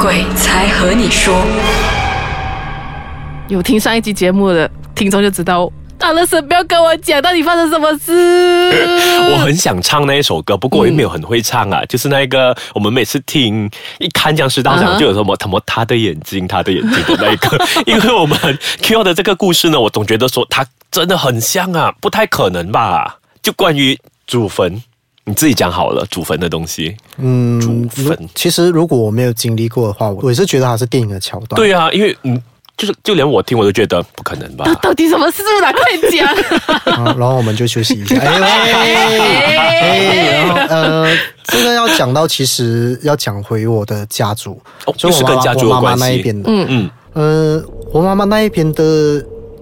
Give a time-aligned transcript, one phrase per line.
[0.00, 1.44] 鬼才和你说，
[3.48, 8.12] 有听上一集节目的听众就知道，大乐神不要跟我讲到底发生什么事。
[9.34, 11.84] 我很想唱那一首歌，不过我又没有很会唱啊。
[11.86, 18.38] 就是那个我们每次听一看僵尸大嗯哼奖就有什么什么他的眼睛，他的眼睛的那一个， 因为我们
[18.80, 23.16] Q 的这个故事呢，我总觉得说他真的很像啊，不太可能吧？
[23.42, 24.80] 就关于祖坟，
[25.28, 26.96] 你自己讲好了，祖坟的东西。
[27.18, 31.56] 嗯祖坟其实如果我没有经历过的话，我也是觉得它是电影的桥段。
[31.60, 32.42] 对啊，因为嗯，
[32.78, 34.74] 就是就连我听我都觉得不可能吧到。
[34.76, 35.70] 到底什么事啦？
[35.70, 36.26] 快讲！
[36.96, 38.16] 啊，然后我们就休息一下。
[38.18, 38.72] 哎
[39.80, 46.50] 哎，然后呃，这个要讲到，其实要讲回我的家族，哦就是跟家族我妈妈有关系那一边的。
[46.50, 48.82] 嗯嗯呃，我妈妈那一边的，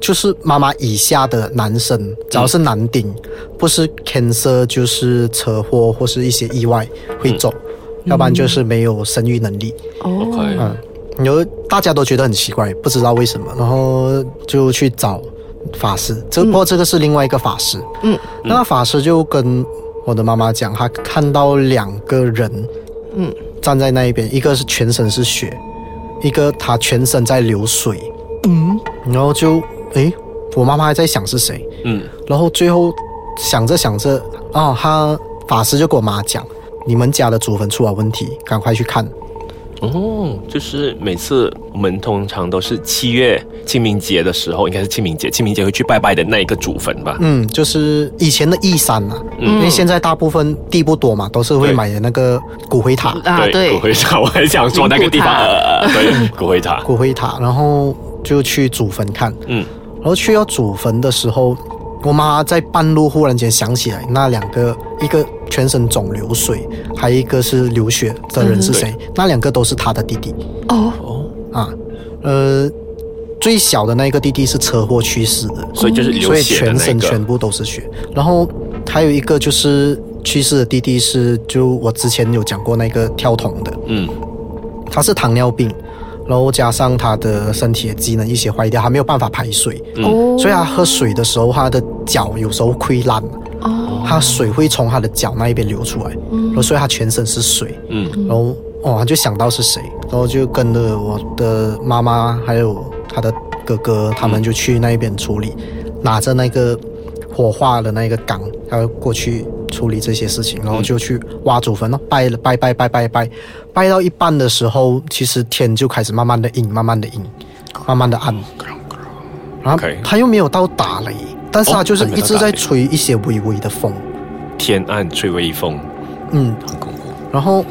[0.00, 1.98] 就是妈妈以下的男生，
[2.30, 3.12] 只要是男丁，
[3.59, 6.87] 不是 cancer 就是车祸或是一些意外
[7.18, 7.52] 会走，
[8.04, 9.74] 要不然就是没有生育能力。
[10.01, 10.76] ，OK，嗯，
[11.24, 15.20] 有大家都觉得很奇怪，不知道为什么，然后就去找
[15.74, 16.16] 法师。
[16.30, 17.79] 这不过这个是另外一个法师。
[18.02, 19.65] 嗯，那个法师就跟
[20.04, 22.68] 我的妈妈讲，他看到两个人，
[23.15, 25.59] 嗯，站在那一边，一个是全身是血，
[26.23, 27.98] 一个他全身在流水。
[28.48, 29.60] 嗯，然后就
[29.96, 30.12] 诶，
[30.54, 32.02] 我妈妈还在想是谁，嗯。
[32.26, 32.94] 然后最后
[33.36, 36.46] 想着想着，啊，他法师就跟我妈讲，
[36.86, 39.06] 你们家的祖坟出了问题，赶快去看。
[39.82, 47.18] 哦，就是每次我们通常都是七月清明节的时候，应该是清明节，清明节会去拜拜的那一个祖坟吧？
[47.20, 55.28] 嗯，就是以前的义山呐、因为现在大部分地不多嘛，都是会买的那个骨灰塔，啊，对骨，灰塔， 我很想说那个地方，
[55.92, 59.58] 对， 骨灰塔，骨灰塔，然后就去祖坟看，嗯。
[59.58, 61.57] 然后去到祖坟的时候，
[62.02, 68.94] 我妈在半路忽然间想起来，那两个一个全身肿流水，还有一个是流血的人是谁？
[69.15, 70.34] 那两个都是她的弟弟
[70.69, 71.69] 哦，哦，啊，
[72.22, 72.70] 呃，
[73.41, 77.88] 最小的那个弟弟是车祸去世的，所以就是流所以血全，身全部都是血。
[78.14, 78.48] 然后
[78.88, 84.09] 还有一个就是去世的弟弟是，就我之前有讲过那个跳桶的，嗯
[84.88, 85.69] 他是糖尿病，
[86.28, 93.22] 然后加上他的身体的机能一些坏掉，他没有办法排水，哦，所以他喝水的时候，他的脚有时候溃烂，
[93.60, 98.10] 哦，他水会从他的脚那一边流出来，然后所以他全身是水，嗯。
[98.26, 103.32] 然后哦，他就想到是谁，然后就跟着我的妈妈还有他的
[103.65, 105.53] 哥哥，他们就去那一边处理，
[106.03, 106.78] 拿着那个
[107.34, 109.44] 火化的那个缸，他过去
[109.76, 113.31] 处理这些事情，然后就去挖祖坟了，拜了拜拜拜拜拜，
[113.75, 117.22] 拜到一半的时候，其实天就开始慢慢的阴，慢慢的阴，
[117.86, 118.34] 慢慢的暗，
[119.62, 121.15] 然后他又没有到打雷，
[121.53, 123.92] 但是他就是一直在吹一些微微的风，
[124.56, 125.78] 天暗吹微风，
[126.31, 127.00] 嗯，很恐怖。
[127.32, 127.65] 然后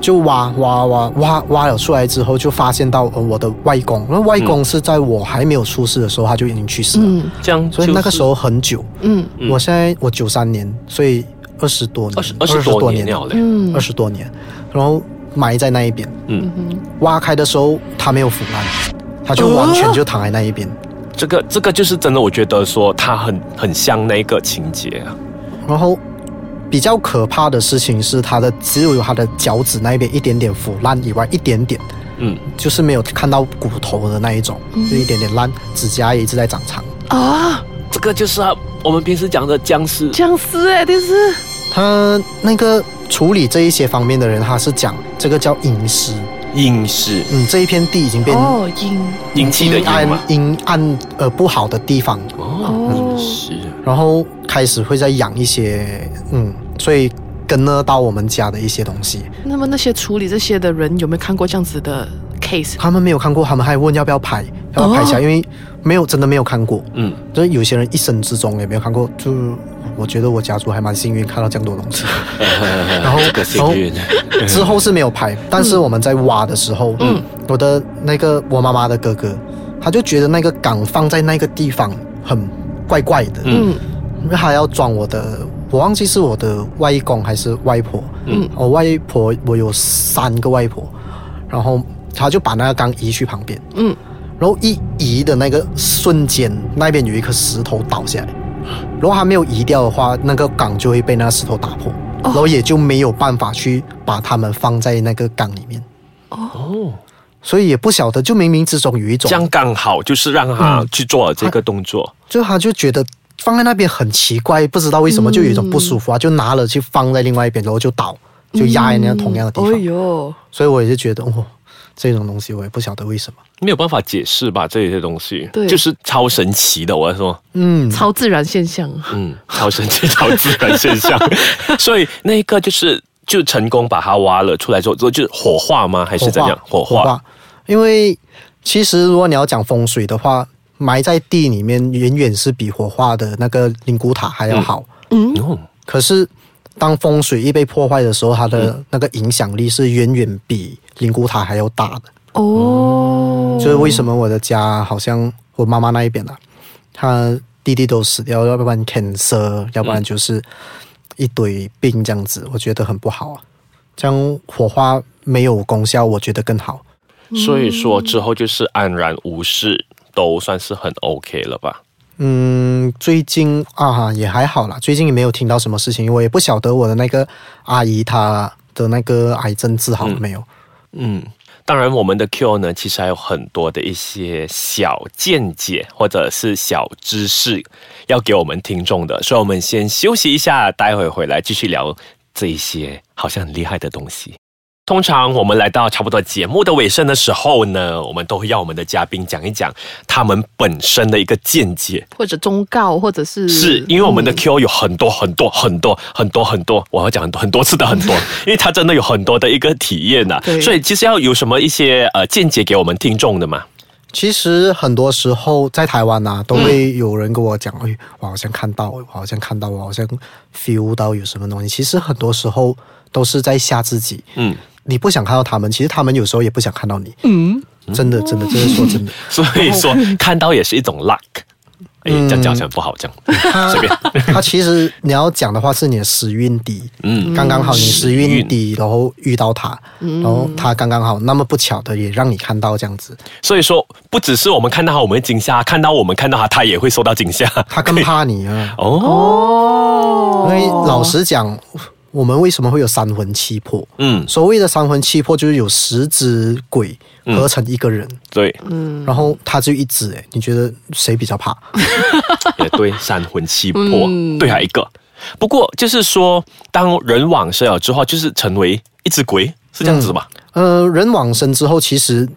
[0.00, 7.30] 就挖挖挖挖挖了出来之后，就发现到呃我的外公，那外公是在我还没有出世的时候他就已经去世了，嗯。
[7.42, 8.84] 这样所以那个时候很久。
[9.00, 9.50] 嗯嗯。
[9.50, 11.24] 我现在我九三年，所以
[11.58, 13.74] 二十多年，二十二十多年了嘞，嗯。
[13.74, 14.30] 二十多年，
[14.72, 15.02] 然后
[15.34, 16.50] 埋在那一边，嗯，
[17.00, 18.64] 挖开的时候它没有腐烂，
[19.24, 20.68] 它就完全就躺在那一边。
[21.16, 25.14] 这个这个就是真的，我觉得说它很很像那个情节啊，
[25.68, 25.96] 然后
[26.68, 31.80] 比较可怕的事情是，它的只有它的脚趾那边一点点腐烂以外，一点点
[32.18, 34.60] 嗯，就是没有看到骨头的那一种，
[34.90, 36.84] 就一点点烂，指甲也一直在长长。
[37.08, 38.52] 啊，这个就是啊，
[38.84, 41.34] 我们平时讲的僵尸，僵尸哎，这是
[41.72, 46.12] 他那个处理这一些方面的人，他是讲这个叫阴尸。
[46.54, 49.00] 阴尸，嗯，这一片地已经变哦阴
[49.34, 53.52] 阴气的阴暗阴嘛，阴暗呃不好的地方，哦，阴尸，
[53.82, 57.10] 然后开始会再养一些嗯，所以
[57.44, 59.22] 跟了到我们家的一些东西。
[59.42, 62.06] 那么那些处理这些的人有没有看过这样子的
[62.40, 62.76] case？
[62.78, 64.44] 他们没有看过，他们还问要不要拍，
[64.76, 65.44] 要不要拍下来，因为
[65.82, 66.82] 没有真的没有看过。
[66.94, 69.32] 嗯，就是有些人一生之中也没有看过，就
[69.96, 72.04] 我觉得我家族还蛮幸运，看到这样多东西。
[73.02, 73.92] 然后这个幸运，
[74.46, 79.36] 之后是没有拍，但是我们在挖的时候，嗯，我的那个我妈妈的哥哥，
[79.80, 81.92] 他就觉得那个缸放在那个地方
[82.24, 82.48] 很
[82.88, 83.70] 怪怪的，嗯。
[83.70, 83.74] 嗯
[84.24, 90.90] 因为他要装我的，我忘记是我的外公还是外婆，嗯，我外婆我有三个外婆，
[91.46, 91.78] 然后
[92.14, 93.94] 他就把那个缸移去旁边，嗯，
[94.44, 98.28] 然后一移的那个瞬间，那边有一颗石头倒下来，
[99.00, 101.90] 如果他没有移掉的话，那个缸就会被那个石头打破，
[102.22, 105.82] 然后也就没有办法去把它们放在那个缸里面，
[106.28, 106.92] 哦，
[107.40, 113.02] 所以也不晓得，就冥冥之中有一种这，样刚好就是让他去做了这个动作，就他就觉得
[113.38, 118.14] 放在那边很奇怪，不知道为什么就有一种不舒服啊，就拿了去放在另外一边，然后就倒，
[118.52, 119.72] 就压在那个同样的地方。
[119.72, 121.46] 哎呦，所以我也是觉得，哦，
[121.96, 123.38] 这种东西，我也不晓得为什么。
[123.60, 126.96] 没有办法解释吧，这些东西，对就是超神奇的。
[126.96, 128.90] 我要说，嗯，超自然现象。
[129.12, 131.18] 嗯，超神奇、 超自然现象。
[131.78, 136.04] 所以那一个就是就成功把它挖了出来之后，就是火化吗？
[136.04, 136.58] 还是怎样？
[136.64, 137.22] 火化。
[137.66, 138.18] 因为
[138.62, 140.46] 其实如果你要讲风水的话，
[140.76, 144.84] 埋在地里面远远是比火化的那个灵骨塔还要好。
[145.10, 146.28] 嗯，哦，可是
[146.78, 152.02] 当风水一被破坏的时候，它的那个影响力是远远比灵骨塔还要大的。
[152.32, 156.36] 哦，就是为什么我的家好像我妈妈那一边啊，
[156.92, 160.42] 她弟弟都死掉，要不然 cancer，要不然就是
[161.16, 163.40] 一堆病这样子，我觉得很不好啊。
[163.96, 166.84] 这样火花没有功效，我觉得更好。
[167.46, 171.82] 所以说之后就是安然无事，都算是很 OK 了吧？
[172.18, 177.26] 嗯，最近啊哈也还好啦，最近也没有听到什么事情，我也不晓得我的那个
[177.64, 180.42] 阿姨她的那个癌症治好了没有。
[180.92, 181.24] 嗯，
[181.64, 187.60] 当然我们的 Q 呢，其实还有很多的一些小见解或者是小知识
[188.06, 191.96] 要给我们听众的，所以我们先休息一下，待会回来继续聊
[192.32, 194.34] 这一些好像很厉害的东西。
[194.86, 199.72] 通常我们来到差不多节目的尾声的时候呢，我们都会要我们的嘉宾讲一讲
[200.06, 208.14] 他们本身的一个见解，或者忠告，或者是是因为我们的 Q 有很多很多很多很多很多，我要讲很多很多次的很多，
[208.46, 213.64] 因为他真的有很多的一个体验呐、对所以其实要有什么一些呃见解给我们听众的嘛？
[214.12, 220.06] 其实很多时候在台湾呐、都会有人跟我讲，哎，我好像看到，我好像看到，我好像
[220.54, 221.68] feel 到有什么东西。
[221.68, 222.76] 其实很多时候
[223.10, 224.22] 都是在吓自己。
[224.36, 224.54] 嗯，
[224.84, 227.14] 你不想看到他们，其实他们有时候也不想看到你。
[227.22, 229.12] 嗯，真的，真的，这是说真的。
[229.30, 231.18] 所以说看到也是一种 luck。
[232.04, 233.90] 哎，这样讲起来不好，这 样随便。
[234.26, 239.70] 他其实你要讲的话是你的时运低，嗯，刚刚好你时运低，然后遇到他，
[240.00, 247.46] 然后他刚刚好，那么不巧的也让你看到这样子，所以说不只是我们看到他我们会惊吓，看到我们看到他，他也会受到惊吓。
[247.70, 248.74] 他更怕你啊。
[248.76, 251.58] 哦，哦因为老实讲，
[252.14, 253.86] 我们为什么会有三魂七魄？
[253.98, 260.12] 嗯，所谓的三魂七魄，就是有十只鬼合成一个人，对，嗯然后他就一只。
[260.12, 261.52] 哎，你觉得谁比较怕？
[262.62, 264.88] 也对，三魂七魄，嗯对啊，一个。
[265.40, 270.28] 不过就是说，当人往生了之后，就是成为一只鬼，是这样子吧？
[270.52, 272.28] 呃，人往生之后，其实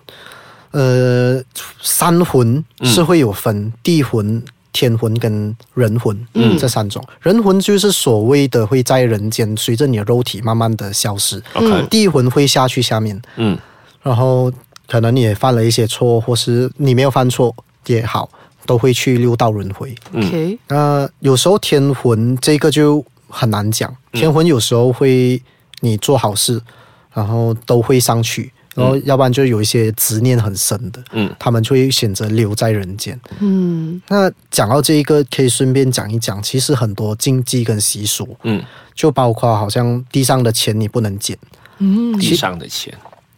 [0.71, 1.39] 呃，
[1.83, 4.43] 三魂是会有分、地魂、
[4.77, 7.03] 天魂跟人魂，嗯，这三种。
[7.19, 11.41] 人魂就是所谓的会在人间，随着你的肉体慢慢的消失。
[11.53, 13.57] OK 地魂会下去下面，嗯。
[14.03, 14.53] 然后
[14.87, 17.55] 可能你也犯了一些错，或是你没有犯错
[17.87, 18.29] 也好，
[18.67, 19.95] 都会去六道轮回。
[20.13, 25.41] OK，那有时候天魂这个就很难讲，天魂有时候会
[25.79, 26.61] 你做好事，
[27.15, 33.19] 然后都会上去，然后要不然就有一些执念很深的，嗯他们就会选择留在人间。
[33.39, 38.63] 嗯那讲到这一个，可以顺便讲一讲，其实很多禁忌跟习俗，嗯，
[38.93, 41.35] 就包括好像地上的钱你不能捡。
[41.79, 42.93] 嗯地上的钱，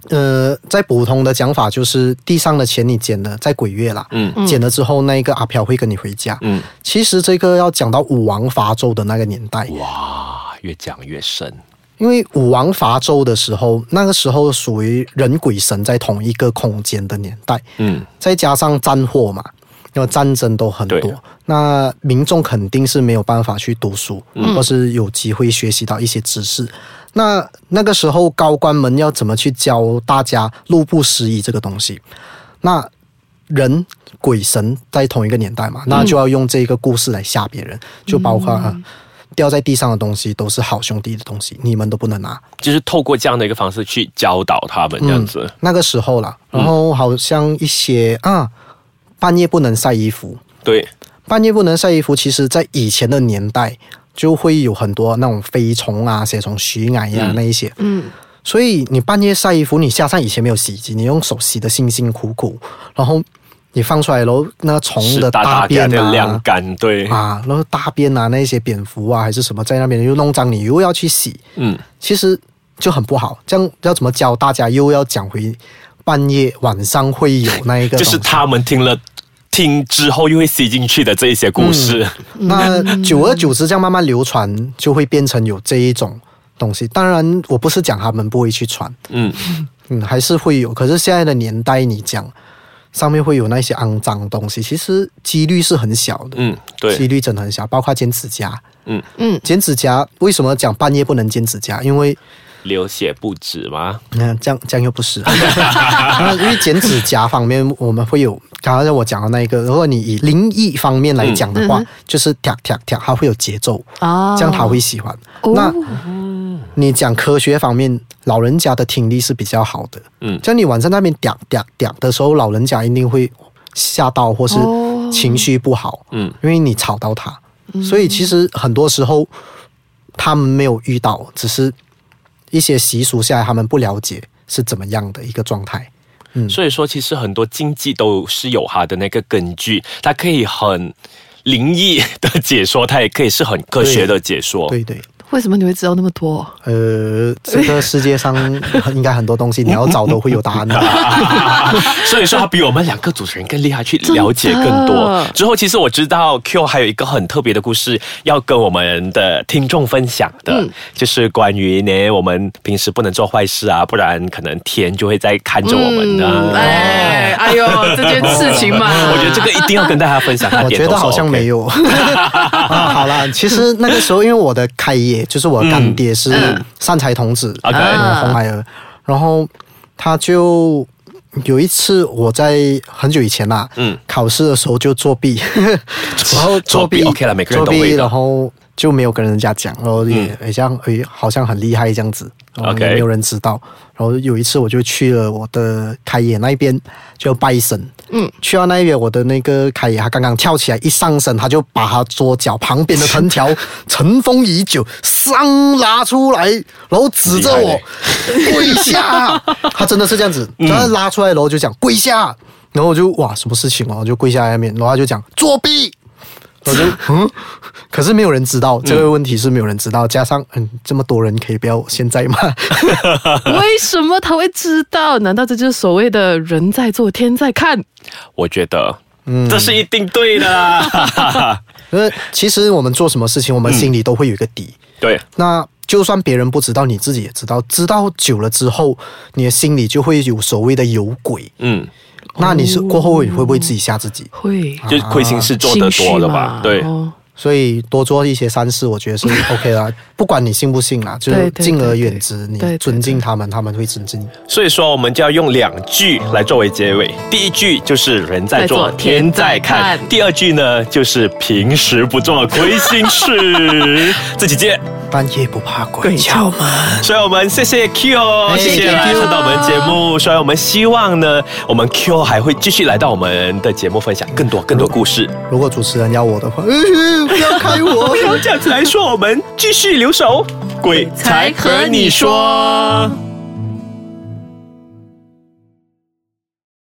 [0.10, 6.38] 呃，在普通的讲法就是地上的钱你捡了，在鬼月啦，嗯捡了之后，那一个阿飘会跟你回家。
[6.42, 11.54] 嗯，其实这个要讲到武王伐纣的那个年代，哇，越讲越深。
[12.00, 19.44] 因为武王伐纣的时候，那个时候属于人鬼神在同一个空间的年代，嗯再加上战祸嘛，
[19.94, 21.14] 因为战争都很多，
[21.46, 24.24] 那民众肯定是没有办法去读书，
[24.56, 26.68] 或是有机会学习到一些知识。
[27.14, 32.00] 那那个时候高官们要怎么去教大家路不拾遗这个东西？
[32.62, 32.88] 那
[33.48, 33.86] 人
[34.20, 38.84] 鬼神在同一个年代嘛，那就要用这个故事来吓别人，就包括、呃
[39.36, 42.40] 掉在地上的东西都是好兄弟的东西，你们都不能拿。
[42.57, 45.50] 就是透过这样的一个方式去教导他们，这样子。
[45.59, 48.50] 那个时候啦，然后好像一些啊，
[49.19, 50.88] 半夜不能晒衣服，对，
[51.26, 53.78] 半夜不能晒衣服，其实在以前的年代
[54.14, 57.36] 就会有很多那种飞虫啊、蛇虫、徐矮呀、嗯。
[57.36, 58.04] 那一些，嗯。
[58.42, 62.57] 所以你半夜晒衣服，你加上以前没有洗衣机，你用手洗的辛辛苦苦，
[62.95, 63.21] 然后
[63.73, 66.42] 你放出来，然后那个虫的是大大便的晾啊。
[66.44, 72.40] 干，对，啊，然后大便啊，那些蝙蝠啊，还是什么在那边又弄脏，你又要去洗，嗯，其实
[72.80, 73.38] 就很不好。
[73.45, 74.68] 这样要怎么教大家？
[74.69, 75.56] 又要讲回
[76.04, 78.97] 半夜晚上会有那一个， 就是他们听了
[79.52, 82.07] 听之后又会吸进去的这一些故事。
[82.33, 86.19] 那久而久之，这样慢慢流传，就会变成有这一种
[86.57, 86.88] 东西。
[86.88, 89.31] 当然，我不是讲他们不会去传，嗯，
[89.90, 90.73] 嗯，还是会有。
[90.73, 92.28] 可是现在的年代，你讲
[92.92, 96.58] 上面会有那些肮脏的东西，其实几率是很小的，嗯，
[96.98, 97.66] 几，率真的很小。
[97.68, 98.54] 包括剪指甲，
[98.86, 99.02] 嗯。
[99.18, 99.40] 嗯。
[99.44, 101.81] 剪指甲为什么讲半夜不能剪指甲？
[101.84, 102.18] 因为
[102.64, 104.00] 流血不止吗？
[104.12, 115.18] 嗯，这样这样又不是，啊因为剪指甲方面我们会有，刚才我讲的那一个，如果你以灵异方面来讲的话，就是跳跳跳，它会有节奏，啊这样他会喜欢。
[115.42, 115.54] 哦。
[115.56, 115.74] 那
[116.76, 120.40] 你讲科学方面，老人家的听力是比较好的，嗯。
[120.44, 123.31] 像你晚上那边嗲嗲嗲的时候，老人家一定会
[123.73, 124.97] 吓到或是哦。
[125.11, 127.35] 情绪不好，嗯，因为你吵到他，
[127.81, 129.28] 所以其实很多时候
[130.14, 131.73] 他们没有遇到，只是
[132.52, 135.92] 一些习俗下来，他们不了解是怎么样的一个状态。
[136.33, 136.47] 嗯。
[136.47, 140.94] 所以说，其实很多经济都是有它的那个根据，它可以很
[141.42, 144.69] 灵异的解说，它也可以是很科学的解说。
[144.69, 146.45] 对对，为什么你会知道那么多？
[146.64, 148.36] 呃，这个世界上
[148.95, 150.80] 应该很多东西 你要找都会有答案的。
[152.06, 155.24] 所以说，他比我们两个主持人更厉害，去了解更多。
[155.33, 166.26] 之后，其实我知道 Q 还有一个很特别的故事要跟我们的听众分享的，嗯就是关于呢，我们平时不能做坏事啊，不然可能天就会在看着我们的。
[166.28, 170.50] 嗯哎，哎呦，这件事情嘛，我觉得这个一定要跟大家分享。
[170.64, 171.76] 我觉得好像没有啊。
[172.94, 176.66] 好了，其实那个时候因为我的开业就是我干爹是嗯。
[176.80, 177.71] 善财童子红
[178.33, 178.64] 孩儿，
[179.06, 179.47] 然后
[179.97, 180.85] 他就
[181.44, 182.57] 有一次我在
[182.88, 183.97] 很久以前啦，嗯。
[184.07, 185.40] 考试的时候就作弊，
[186.35, 187.97] 然后作弊 OK 了每个人作弊，都会的。
[187.97, 193.62] 然后就没有跟人家讲，然后也很像诶好像很厉害这样子，然后 OK 也没有人知道。
[193.94, 196.80] 然后有一次我就去了我的开野那边
[197.18, 197.78] 就拜神，
[198.12, 203.54] 嗯，去到那边我的那个开野他刚刚跳起来一上身，他就把他桌脚旁边的藤条
[203.86, 206.50] 尘封已久上拉出来，
[206.88, 207.78] 然后指着我
[208.54, 209.38] 跪下，
[209.74, 212.33] 他真的是这样子，他拉出来然后就讲跪下，
[212.71, 215.94] 然后我就哇什么事情哦，我就跪下来面，然后他就讲作弊。
[216.66, 217.30] 我就 嗯，
[217.89, 222.37] 可是没有人知道这个问题是没有人知道，加上嗯这么多人可以不要现在吗？
[223.59, 225.18] 为什么他会知道？
[225.19, 227.83] 难道这就是所谓的人在做天在看？
[228.35, 231.61] 我觉得，嗯这是一定对的啦。
[231.92, 234.73] 因为其实我们做什么事情，我们心里都会有一个底。
[234.99, 237.59] 对，那就算别人不知道，你自己也知道。
[237.68, 238.97] 知道久了之后，
[239.33, 241.51] 你的心里就会有所谓的有鬼。
[241.57, 241.87] 嗯，
[242.38, 244.26] 那你是过后你会不会自己吓自己？
[244.31, 246.59] 会就是亏心事做得多了吧？
[246.64, 246.81] 对。
[246.81, 249.90] 哦所以多做一些善事，我觉得是 OK 啦。
[250.18, 254.28] 不管你信不信啦，就是敬而远之，你尊敬他们，他们会尊敬你。
[254.45, 257.09] 所以说，我们就要用两句来作为结尾。
[257.31, 264.14] 第一句就是“人在做，天在看”，第二句呢就是“平时不做亏心事”。
[264.38, 264.78] 自己接。
[265.09, 267.04] 半夜不怕鬼敲门。
[267.04, 268.18] 所以我们谢谢 Q，
[268.49, 270.18] 哎谢谢来 thank you 上到我们节目。
[270.18, 275.30] 所以我们希望呢，我们 Q 还会继续来到我们的节目，分享更多更多故事。
[275.49, 276.63] 如果主持人要我的话，
[277.28, 278.16] 不要开我不。
[278.30, 280.45] 要这样子来说，我们继续留守，
[280.81, 283.09] 鬼才和你说。